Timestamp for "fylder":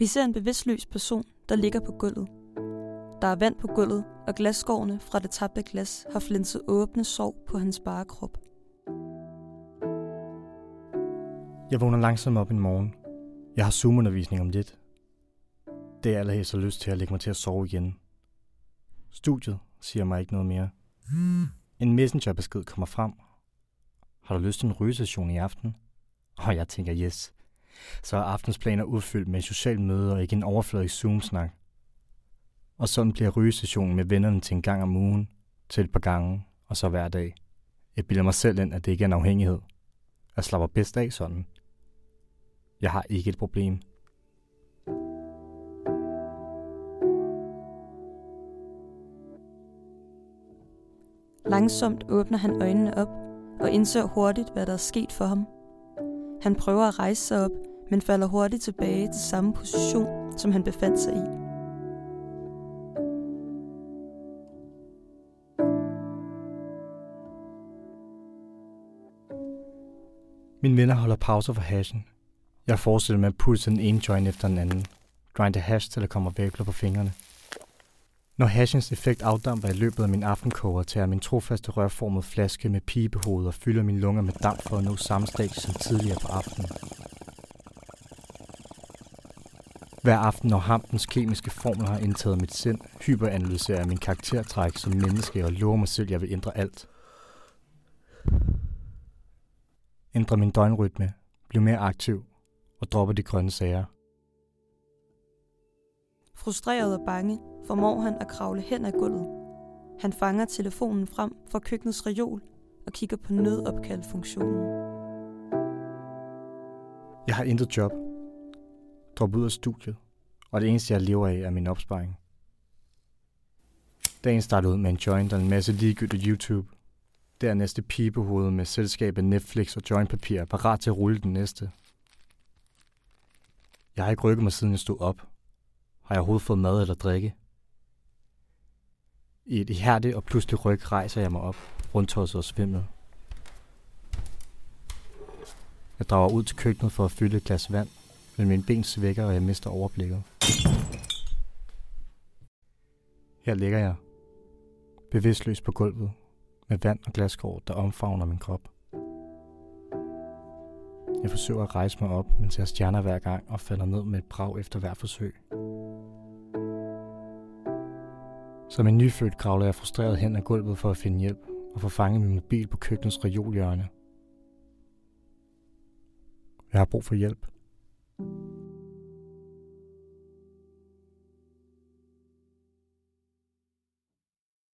83.54-83.82